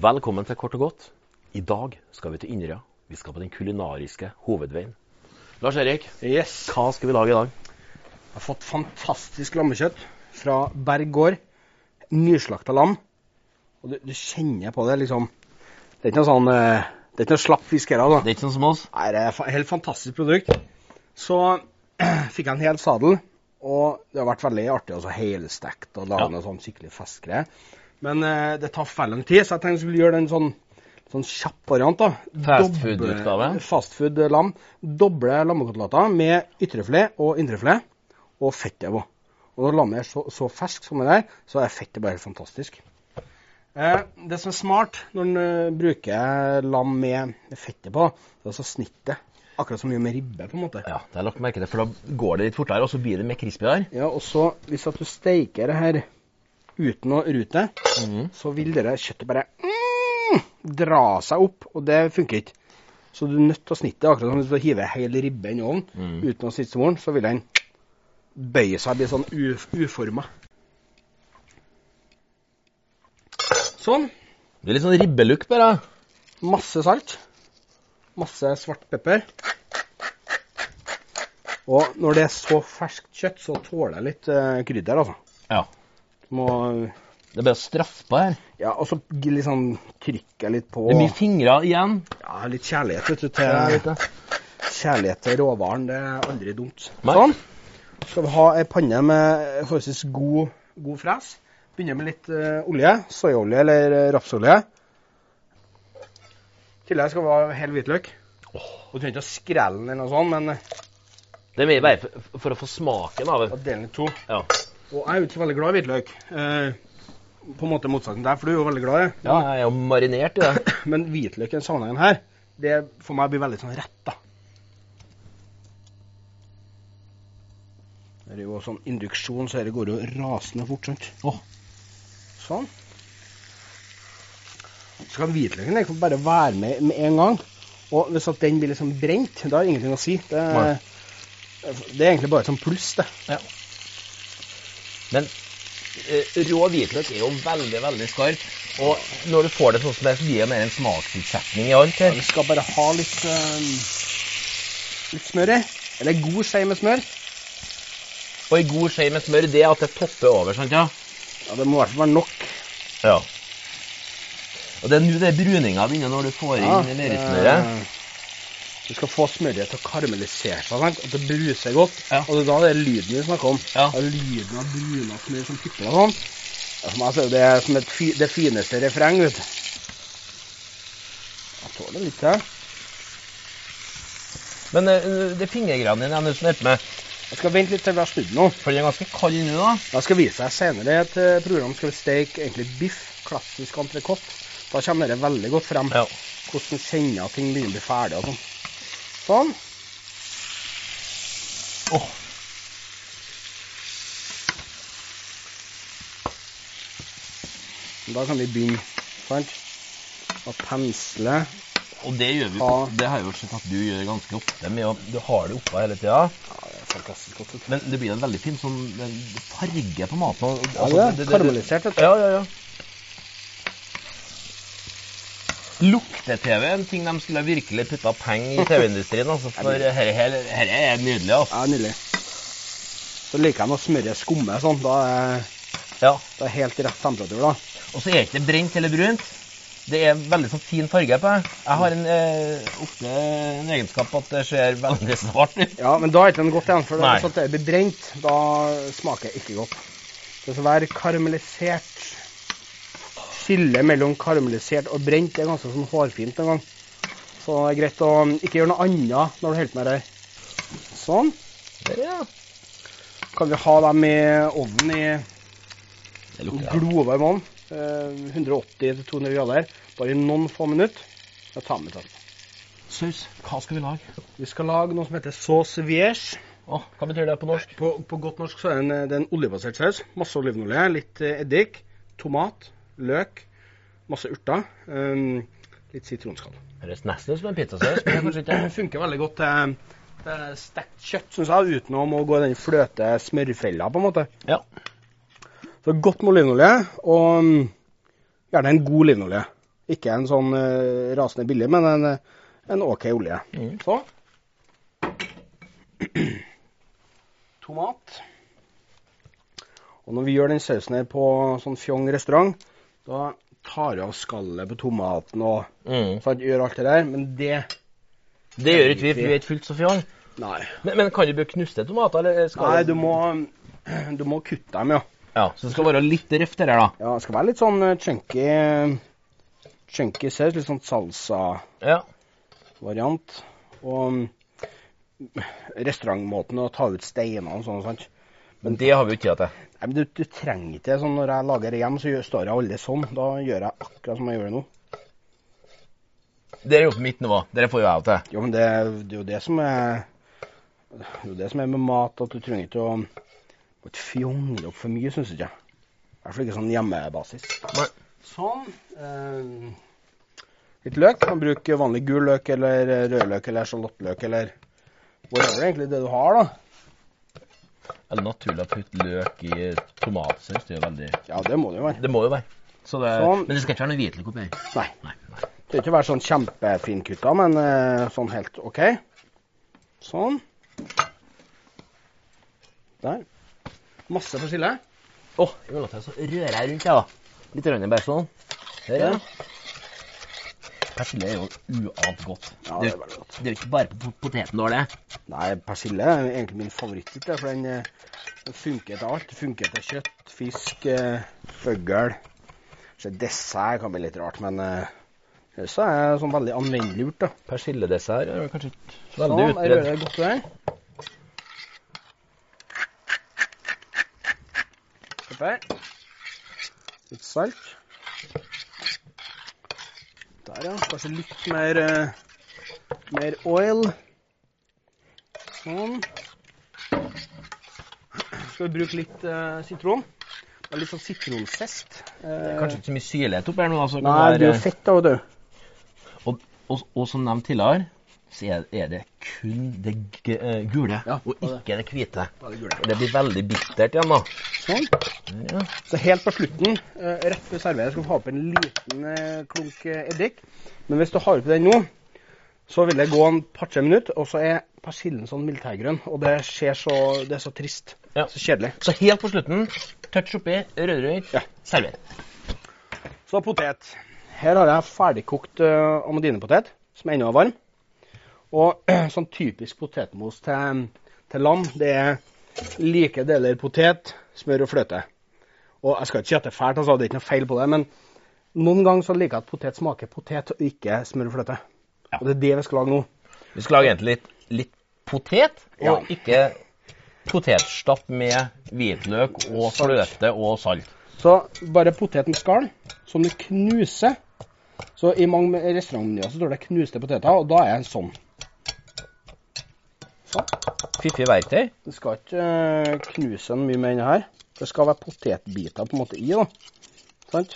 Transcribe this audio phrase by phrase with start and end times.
[0.00, 1.12] Velkommen til Kort og godt.
[1.52, 2.78] I dag skal vi til Inderøya.
[3.08, 4.94] Vi skal på den kulinariske hovedveien.
[5.62, 6.68] Lars Erik, Yes.
[6.68, 7.48] hva skal vi lage i dag?
[7.48, 9.96] Jeg har fått fantastisk lammekjøtt
[10.32, 11.38] fra Berg gård.
[12.10, 12.96] Nyslakta lam.
[13.84, 15.28] Og du, du kjenner på det, liksom.
[16.00, 18.20] Det er ikke noe sånn eh, Det er ikke noe slapp fisk her, altså.
[18.24, 18.84] Det er ikke sånn som oss.
[18.94, 20.50] Nei, det er et helt fantastisk produkt.
[21.18, 21.38] Så
[22.34, 23.18] fikk jeg en hel sadel,
[23.60, 26.32] og det har vært veldig artig å helstekt og lage Ja.
[26.32, 27.44] noe sånn skikkelig festgreie.
[28.00, 30.30] Men eh, det tar for lang tid, så jeg tenkte jeg skulle gjøre det en
[30.32, 30.50] sånn,
[31.12, 32.00] sånn kjapp variant.
[32.00, 32.10] da.
[32.46, 33.48] Fast Doble- food-utgave?
[33.66, 34.54] Fastfood lam.
[34.80, 37.84] Doble lammekoteletter med ytrefilet og indrefilet
[38.40, 39.02] og fettet på.
[39.60, 42.24] Og når lammet er så, så fersk som det er, så er fettet bare helt
[42.24, 42.78] fantastisk.
[43.76, 43.98] Eh,
[44.30, 48.64] det som er smart når en eh, bruker lam med fettet på, det er altså
[48.66, 49.26] snittet.
[49.60, 50.80] Akkurat som mye med ribbe, på en måte.
[50.86, 53.02] Ja, det har jeg lagt merke til, for da går det litt fortere, og så
[53.04, 53.84] blir det mer crispy der.
[53.92, 56.00] Ja, og så hvis at du steiker det her
[56.80, 57.66] uten å rute,
[58.08, 58.30] mm.
[58.32, 60.40] så vil det kjøttet bare mm,
[60.80, 62.56] dra seg opp, og det funker ikke.
[63.12, 65.60] Så du er nødt til å snitte, akkurat som hvis du hiver hel ribbe i
[65.60, 66.20] ovnen Mm.
[66.24, 67.42] uten å snitte moren, så vil den
[68.34, 70.26] bøye seg, blir sånn uf uforma.
[73.80, 74.10] Sånn.
[74.60, 75.70] Det er litt sånn ribbelook bare.
[76.44, 77.16] Masse salt.
[78.20, 79.24] Masse svart pepper.
[81.70, 85.14] Og når det er så ferskt kjøtt, så tåler jeg litt uh, krydder, altså.
[85.50, 85.62] Ja.
[86.34, 86.46] Må
[87.30, 88.36] Det er bare å straffe på her.
[88.60, 92.00] Ja, og så liksom trykker litt på Det mye fingre igjen.
[92.24, 93.96] Ja, litt kjærlighet, vet du, til, det.
[94.80, 95.86] kjærlighet til råvaren.
[95.88, 96.90] Det er aldri dumt.
[97.06, 97.36] Sånn.
[98.10, 100.48] Skal vi ha ei panne med forholdsvis god,
[100.82, 101.28] god fres.
[101.78, 102.90] Begynner med litt uh, olje.
[103.14, 104.56] Soyaolje eller eh, rapsolje.
[106.00, 108.08] I tillegg skal vi ha hel hvitløk.
[108.50, 110.64] Du trenger ikke å skrelle den eller noe sånt, men eh,
[111.54, 113.48] Det er mer bare for, for å få smaken av det.
[113.52, 114.08] da den i to.
[114.26, 114.40] Ja.
[114.90, 116.10] Og jeg er jo ikke veldig glad i hvitløk.
[116.34, 117.06] Eh,
[117.60, 119.12] på en måte motsetning der, for du er jo veldig glad i det.
[119.28, 120.74] ja, jeg er jo marinert i det.
[120.90, 122.18] Men hvitløk i denne sammenhengen her,
[122.58, 124.18] det for meg blir veldig sånn rett, da.
[128.30, 131.06] Det er jo sånn induksjon, så det går jo rasende fort, sant?
[131.26, 131.38] Åh.
[132.44, 132.68] Sånn.
[135.00, 137.40] Så kan hvitløken liksom bare være med med en gang.
[137.90, 140.14] Og hvis at den blir liksom brent, da er det ingenting å si.
[140.30, 140.44] Det,
[141.96, 143.08] det er egentlig bare et sånn pluss, det.
[145.10, 145.26] Men
[146.06, 148.48] eh, rå hvitløk er jo veldig, veldig skarp.
[148.86, 151.78] Og når du får det sånn som det, så blir det mer en smaksutsetning i
[151.80, 152.14] alt her.
[152.14, 153.56] Vi skal bare ha litt, eh,
[155.16, 155.64] litt smør i.
[155.98, 157.10] Eller god skje med smør.
[158.50, 160.88] Og ei god skje med smør, det er at det topper over, sant ja?
[161.46, 162.48] Ja, Det må i hvert fall være nok.
[163.06, 163.18] Ja.
[164.80, 167.70] Og det er nå det bruninga begynner når du får inn ja, meierismøret.
[167.70, 167.96] eh,
[168.88, 171.02] Du skal få smøret til å karamellisere seg, sant?
[171.04, 172.00] at det bruser godt.
[172.10, 172.24] Ja.
[172.26, 173.60] Og det er da det er lyden vi snakker om.
[173.76, 173.86] Ja.
[173.94, 176.14] Det er lyden av bruna smør som pipler og sånn.
[176.80, 179.44] For meg så er det som et fi, det fineste refreng, vet du.
[181.60, 182.40] Jeg tåler litt til.
[184.74, 185.06] Men eh,
[185.36, 186.90] det er fingergreiene dine jeg er å med.
[187.30, 188.44] Jeg skal vente litt til vi har snudd nå.
[188.58, 189.74] For den er ganske kald nå, da.
[189.94, 192.98] Jeg skal vise deg senere et eh, program skal vi steke egentlig biff,
[193.28, 194.38] klassisk entrecôte.
[194.72, 196.04] Da kommer det veldig godt frem Ja.
[196.50, 198.40] hvordan du kjenner at ting begynner å bli ferdig og sånn.
[199.26, 199.54] Sånn.
[201.98, 202.08] Åh.
[208.14, 208.78] Da kan vi begynne,
[209.28, 209.50] sant?
[210.48, 211.36] Å pensle.
[212.08, 212.74] Og det gjør vi Ha.
[212.96, 214.70] Det har jeg jo sett at du gjør ganske ofte.
[214.72, 216.22] Med å, du har det oppå hele tida.
[216.48, 216.69] Ja,
[217.70, 218.78] Men det blir en veldig fin sånn
[219.50, 220.56] farge på maten.
[220.74, 221.90] Altså, Ja, det er karamellisert.
[222.00, 222.42] Ja, ja, ja.
[225.80, 229.30] Lukte-TV en ting de skulle virkelig putta penger i TV-industrien.
[229.32, 231.32] Altså, for dette er nydelig.
[231.32, 231.54] Altså.
[231.56, 231.94] Ja, nydelig.
[233.30, 234.82] Så liker jeg å smøre skumme sånn.
[234.82, 235.46] Da er
[236.00, 236.12] Ja.
[236.38, 237.54] det er helt rett temperatur, da.
[237.94, 239.24] Og så er ikke det brent eller brunt.
[239.90, 241.50] Det er veldig sånn fin farge på det.
[241.64, 245.78] Jeg har en, eh, ofte en egenskap at det ser veldig svart ut.
[245.80, 247.14] Ja, men da er ikke den godt igjen, for Nei.
[247.16, 248.36] hvis at det blir brent, da
[248.94, 249.74] smaker det ikke godt.
[250.44, 252.04] Det skal være karamellisert.
[253.40, 256.62] Skillet mellom karamellisert og brent er ganske sånn hårfint en gang.
[257.40, 259.96] Så det er greit å ikke gjøre noe annet når du holder på med det.
[259.98, 260.18] her.
[261.00, 261.32] Sånn.
[261.88, 262.18] Der, ja.
[263.34, 264.16] Kan vi ha dem i
[264.60, 265.02] ovnen i
[266.76, 267.42] glovarm ovn.
[267.74, 269.70] Eh, 180-200 grader.
[269.98, 271.02] Bare i noen få minutter.
[271.54, 272.08] Da tar vi den.
[272.90, 273.24] Saus.
[273.46, 274.24] Hva skal vi lage?
[274.38, 276.40] Vi skal lage noe som heter sauce vierge.
[276.70, 277.72] Oh, hva betyr det på norsk?
[277.78, 280.02] På, på godt norsk så er det en, det er en oljebasert saus.
[280.18, 281.80] Masse olivenolje, litt eh, eddik,
[282.20, 282.70] tomat,
[283.00, 283.42] løk,
[284.10, 284.66] masse urter.
[284.86, 285.40] Um,
[285.94, 286.54] litt sitronskall.
[286.54, 289.74] Det høres nesten ut som en pizzasaus, det er funker veldig godt til,
[290.24, 294.26] til stekt kjøtt, syns jeg, uten å gå i den fløte smørfella, på en måte.
[294.48, 294.60] Ja.
[295.84, 296.70] Så godt med olivenolje,
[297.08, 297.68] og mm,
[298.52, 299.42] gjerne en god olivenolje.
[299.90, 302.18] Ikke en sånn uh, rasende billig, men en, eh,
[302.70, 303.38] en OK olje.
[303.56, 303.78] Mm.
[303.82, 303.96] Så.
[307.64, 308.20] Tomat.
[310.04, 311.24] Og når vi gjør den sausen her på
[311.62, 312.54] sånn fjong restaurant,
[313.08, 313.30] da
[313.66, 316.20] tar vi av skallet på tomaten og Mm.
[316.22, 317.76] sånn, gjør alt det der, men det
[318.56, 320.02] Det gjør ikke vi, for vi er ikke fullt så fjong.
[320.40, 320.60] Nei.
[320.84, 323.14] Men, men kan du bruke knuste tomater, eller skal Nei, du må,
[324.18, 325.00] du må kutte dem, ja.
[325.34, 326.88] Ja, så det skal være litt røft det der, da.
[326.98, 328.46] Ja, Det skal være litt sånn eh, chunky,
[329.90, 331.60] chunky saus, litt sånn salsa-variant.
[333.36, 333.46] Ja.
[333.86, 334.24] Og mm,
[335.86, 337.84] restaurantmåten å ta ut steinene og sånn.
[337.86, 338.02] sant?
[338.60, 339.50] Men det har vi jo ikke tid til.
[339.80, 340.98] Nei, men du, du trenger ikke det.
[341.00, 343.04] sånn Når jeg lager det hjem, så gjør, står jeg aldri sånn.
[343.16, 344.62] Da gjør jeg akkurat som jeg gjør det nå.
[346.60, 347.38] Det er jo på mitt nivå.
[347.56, 348.18] Det får jo jeg til.
[348.34, 348.66] Jo, men det,
[349.08, 349.80] det er jo det som er
[350.90, 352.98] Det er jo det som er med mat, at du trenger ikke å
[353.80, 355.66] må ikke fjongle det opp for mye, syns ikke jeg.
[356.20, 357.46] I hvert fall ikke sånn hjemmebasis.
[357.78, 357.86] Nei.
[358.28, 358.66] Sånn.
[359.00, 360.42] Eh,
[360.86, 361.20] litt løk.
[361.22, 364.52] Kan bruke vanlig gul løk eller rødløk eller sjalottløk eller
[365.30, 366.44] whatever egentlig det du har, da.
[368.10, 369.70] Er det naturlig å putte løk i
[370.02, 370.66] tomatsaus?
[370.66, 372.02] Det er jo veldig Ja, det må det jo være.
[372.02, 372.58] Det må jo være.
[372.84, 373.14] Så det...
[373.22, 373.44] Sånn.
[373.46, 374.60] Men det skal ikke være noe hvitløk oppi her.
[374.76, 374.86] Nei.
[375.06, 375.16] Nei.
[375.30, 375.50] nei.
[375.70, 378.80] Det skal ikke være sånn kjempefinkutta, men eh, sånn helt OK.
[380.02, 380.40] Sånn.
[383.04, 383.22] Der.
[384.10, 384.70] Masse persille.
[385.38, 387.50] Å, i mellomtida så rører jeg rundt, jeg, da.
[387.54, 388.28] Litt rønn bare sånn.
[388.88, 389.10] Der, ja.
[390.96, 391.46] Persille er jo
[391.86, 392.48] uant godt.
[392.66, 393.36] Ja, det, er veldig godt.
[393.38, 394.82] det er jo ikke bare på poteten du har det.
[395.32, 397.12] Nei, persille er egentlig min favoritt.
[397.14, 399.28] ikke, For den, eh, den funker til alt.
[399.30, 400.10] Det funker til kjøtt,
[400.40, 401.22] fisk, eh,
[401.62, 402.16] fugl.
[403.00, 404.90] Så Dessert kan bli litt rart, men eh,
[405.70, 407.22] så er det sånn veldig anvendelig gjort.
[407.22, 407.30] da.
[407.54, 410.79] Persilledessert er kanskje ikke Sånn, veldig jeg rører det godt der.
[415.40, 415.58] Pepper.
[417.08, 417.60] Litt salt.
[420.44, 420.72] Der, ja.
[420.90, 423.80] Kanskje litt mer, eh, mer oil.
[425.62, 425.96] Sånn.
[426.90, 430.04] Skal vi bruke litt uh, sitron?
[430.66, 431.00] Det er litt sånn
[432.20, 433.80] det er Kanskje ikke så mye syrlighet oppi her nå.
[433.86, 435.16] Altså, Nei, det er jo fett da, vet du.
[436.28, 437.88] og, og, og som nevnt tidligere,
[438.28, 439.94] så er, er det kun det
[440.36, 442.26] eh, gule, Ja, og ikke det hvite.
[442.40, 442.78] Det gule.
[442.88, 444.20] Det blir veldig bittert igjen, da.
[444.64, 444.88] Sånn.
[445.50, 445.62] Ja.
[445.90, 449.40] Så helt på slutten, eh, rett før serveret, skal du ha oppi en liten eh,
[449.52, 450.40] klunk eddik.
[450.88, 451.78] Men hvis du har oppi den nå,
[452.70, 456.00] så vil det gå en par-tre minutter, og så er persillen sånn militærgrønn.
[456.06, 456.94] Og det ser så
[457.26, 457.96] Det er så trist.
[458.14, 458.26] Ja.
[458.30, 458.72] Så kjedelig.
[458.82, 459.66] Så helt på slutten,
[460.10, 461.42] touch oppi, rødrøyk, Ja.
[461.64, 461.98] server.
[463.30, 463.92] Så potet.
[464.40, 467.52] Her har jeg ferdigkokt uh, amadinepotet, som ennå er varm.
[468.52, 468.82] Og
[469.14, 470.86] sånn typisk potetmos til,
[471.30, 472.16] til lam, det er
[472.82, 475.02] like deler potet, smør og fløte.
[475.86, 477.46] Og jeg skal ikke si at det er fælt, altså, det er ikke noe feil
[477.48, 477.86] på det, men
[478.60, 481.56] noen ganger så liker jeg at potet smaker potet, og ikke smør og fløte.
[482.10, 482.18] Ja.
[482.20, 483.00] Og det er det vi skal lage nå.
[483.54, 484.74] Vi skal lage egentlig litt, litt
[485.08, 485.94] potet, og Ja.
[486.10, 486.40] ikke
[487.30, 490.88] potetstapp med hvitløk og fløte og salt.
[491.20, 491.36] Så
[491.72, 492.70] bare potet med skall,
[493.06, 494.16] som du knuser.
[494.96, 498.10] Så i mange restaurantmenyer så står det knuste poteter, og da er sånn.
[498.10, 498.29] Sånn.
[501.00, 501.68] Fiffig verktøy.
[501.86, 504.22] Det skal ikke eh, knuse den mye med denne her.
[504.58, 506.44] Det skal være potetbiter på en måte i, da.
[507.32, 507.52] Sant?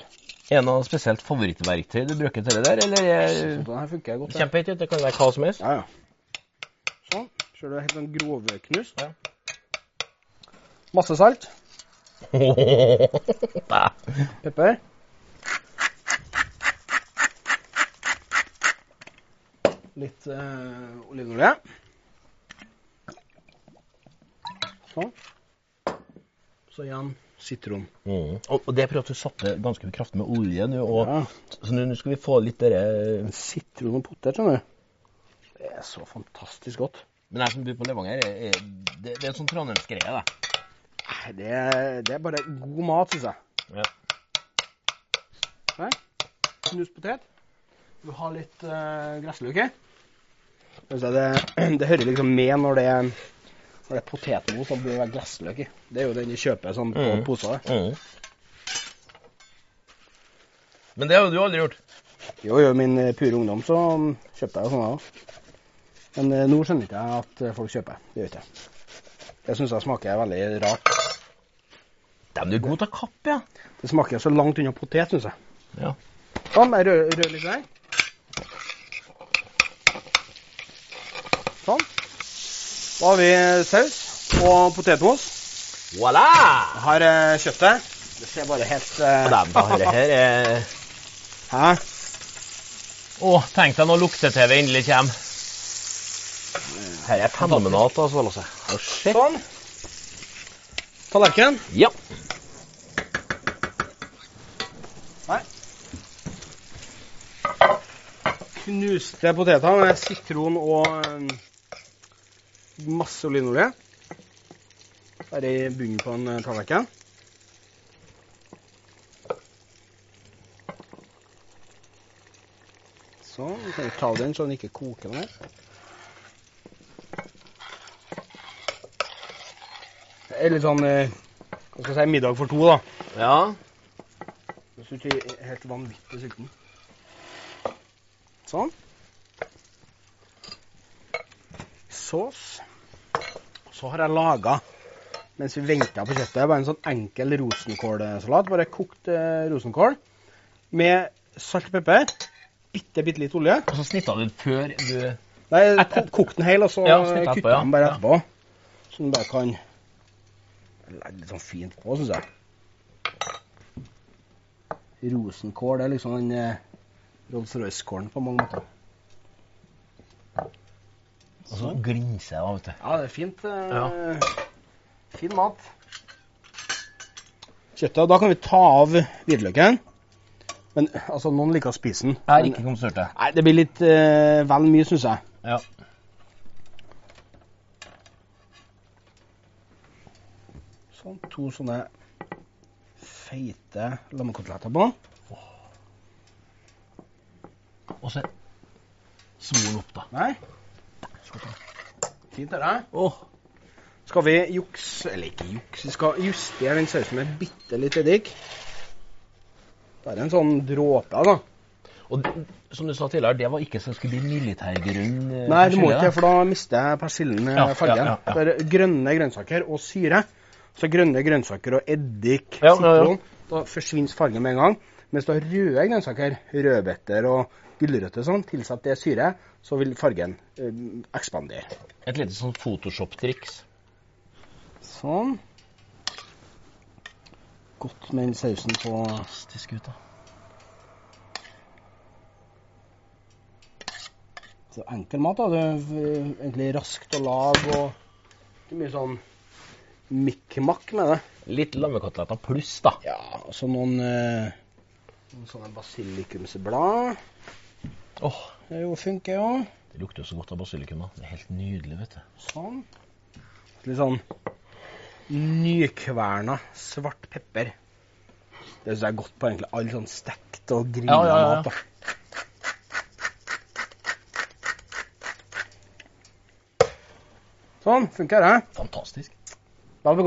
[0.51, 4.17] Er det noe spesielt favorittverktøy du bruker til det der, eller er den her funker
[4.21, 4.33] godt.
[4.33, 4.39] det.
[4.41, 5.61] Kjempehøyt, det kan være hva som helst.
[5.61, 5.85] Ja, ja.
[7.13, 7.29] Sånn.
[7.59, 8.95] Ser du helt sånn grovknust?
[9.01, 9.09] Ja.
[10.95, 11.43] Masse salt.
[14.45, 14.73] Pepper.
[19.95, 21.55] Litt øh, olivenolje.
[24.95, 25.13] Sånn.
[26.75, 27.13] Så igjen
[27.45, 27.87] sitron.
[28.07, 28.39] Mm.
[28.49, 31.19] Og, det at du satte ganske kraftig med olje nå, Ja.
[31.59, 34.71] så nå skal vi få litt dere Sitron og potet, skjønner du.
[35.59, 37.05] Det er så fantastisk godt.
[37.31, 38.57] Men jeg som bor på Levanger, er,
[39.03, 40.23] det, det er en sånn trondheimsgreie,
[41.37, 43.37] Det er, det er bare god mat, syns jeg.
[43.75, 43.87] Ja.
[45.79, 45.97] Her.
[46.69, 47.25] Knust potet.
[48.05, 49.69] Du har litt uh, gressløk i.
[50.91, 51.27] Altså, det,
[51.81, 53.11] det hører liksom med når det er,
[53.85, 55.67] når det er potetmos som bør være gressløk i.
[55.93, 57.25] Det er jo den de kjøper sånn på Mm.
[57.27, 57.61] poser.
[57.69, 57.97] Mm.
[60.97, 61.77] Men det har jo du aldri gjort.
[62.47, 65.01] Jo, jo, min eh, pure ungdom så mm, kjøpte jeg jo sånne òg.
[66.17, 67.99] Men eh, nå skjønner ikke jeg at eh, folk kjøper.
[68.15, 68.49] Det gjør ikke jeg.
[69.45, 70.93] Det syns jeg smaker veldig rart.
[72.35, 73.41] Dem du er god til å kappe, ja.
[73.83, 75.37] Det smaker så langt unna potet, syns jeg.
[75.83, 75.93] ja.
[76.55, 77.63] Sånn, jeg rører rør litt der.
[81.65, 81.85] Sånn.
[82.95, 83.31] Da har vi
[83.67, 83.97] saus
[84.43, 85.25] og potetmos.
[85.99, 86.27] Voilà!
[86.85, 87.91] Har eh, kjøttet.
[88.21, 89.31] Det ser bare helt uh...
[89.79, 90.63] Det her er
[91.51, 91.75] Hæ?
[93.25, 95.23] Å, tenk deg når lukte-TV endelig kommer.
[97.05, 98.23] Her er fenomenalt, altså.
[98.27, 98.45] Lasse.
[98.79, 99.15] Shit.
[99.15, 99.39] Sånn.
[101.13, 101.59] Tallerken.
[101.79, 101.91] Ja.
[105.29, 105.41] Nei.
[108.65, 111.35] Knuste poteter med sitron og eh,
[112.77, 113.73] masse olivenolje.
[115.31, 116.87] Bare i bunnen på en eh, tallerken.
[123.23, 123.59] Sånn.
[123.65, 125.31] Vi kan ta den så den ikke koker mer.
[130.29, 131.11] Det er litt sånn eh,
[131.75, 132.79] Hva skal jeg si middag for to, da.
[133.19, 133.39] Ja.
[134.77, 136.51] Det syns ikke helt vanvittig sulten.
[138.51, 138.71] Sånn.
[142.15, 142.61] Sås.
[143.75, 144.53] Så har jeg laga,
[145.41, 148.51] mens vi venta på kjøttet, bare en sånn enkel rosenkålsalat.
[148.53, 149.97] Bare kokt eh, rosenkål
[150.79, 151.09] med
[151.43, 152.07] salt og pepper.
[152.75, 153.57] Bitte, bitte litt olje.
[153.67, 154.99] Og så snitta du den før du
[155.55, 157.59] Nei, Et- ko- kokt den hel, og så Ja, kutta ja.
[157.61, 157.91] den bare Ja.
[157.93, 158.23] etterpå.
[158.91, 159.51] Så den bare kan
[160.91, 162.25] legge litt sånn fint på, syns jeg.
[165.13, 166.57] Rosenkål er liksom den eh,
[167.35, 168.63] Rolls-Royce-kålen på mange måter.
[171.51, 172.73] Og så glinser jeg, da, vet du.
[172.81, 173.45] Ja, det er fint.
[173.45, 174.31] Eh,
[175.15, 175.61] Fin mat.
[177.79, 178.95] Kjøttet, da kan vi ta av
[179.29, 179.79] hvitløken.
[180.75, 182.17] Men altså, noen liker å spise den.
[182.17, 183.05] Jeg er Men- ikke komstørte.
[183.19, 185.19] Nei, det blir litt eh, vel mye, syns jeg.
[185.45, 185.59] Ja.
[191.01, 191.83] Sånn, to sånne
[193.05, 194.87] feite lammekoteletter på.
[198.01, 198.23] Og så
[199.45, 200.05] svoren opp, da.
[200.15, 200.31] Nei.
[202.35, 202.75] Fint, er det.
[202.93, 203.15] Oh.
[204.05, 208.31] Skal vi jukse Eller ikke jukse, vi skal justere den sausen med bitte litt eddik.
[210.05, 211.39] Bare en sånn dråpe, da.
[212.13, 212.27] Og
[212.75, 215.89] som du sa tidligere, det var ikke så skulle bli militærgrønn eh, Nei, du må
[215.95, 218.03] ikke, for da mister jeg persillen eh, Ja, fargen.
[218.03, 218.35] ja, ja, ja.
[218.37, 220.21] Det er grønne grønnsaker og syre.
[220.77, 222.93] Så grønne grønnsaker og eddik, Ja, ja, ja.
[222.99, 224.77] sitron, da forsvinner fargen med en gang.
[225.15, 229.33] Mens du har røde grønnsaker, rødbeter og gulrøtter sånn, tilsatt det syre,
[229.65, 230.85] så vil fargen eh,
[231.17, 231.81] ekspandere.
[232.07, 233.63] Et lite sånn Photoshop-triks.
[234.85, 235.37] Sånn.
[237.85, 240.01] Godt med den sausen på Fantastisk ut, da.
[244.75, 245.39] Så enkel mat.
[245.39, 245.47] da.
[245.53, 249.19] Det er egentlig raskt å lage og ikke mye sånn
[250.15, 251.19] mikk-makk med det.
[251.61, 252.97] Litt lammekoteletter pluss, da.
[253.07, 254.51] Ja, og så noen, eh,
[255.35, 257.23] noen sånne basilikumsblad.
[258.23, 259.49] Åh, Det jo funker jo.
[259.93, 261.05] Det lukter jo så godt av basilikum.
[261.17, 262.21] Det er helt nydelig, vet du.
[262.49, 262.81] Sånn.
[263.85, 264.21] Litt sånn
[265.35, 267.73] nykverna svart pepper.
[268.85, 271.55] Det syns jeg er godt på egentlig all sånn stekt og grilla Ja, ja, ja.
[271.55, 271.65] mat.
[271.65, 271.73] da.
[277.85, 278.53] Sånn, funker det.
[278.79, 279.33] Fantastisk.
[280.03, 280.27] Da har vi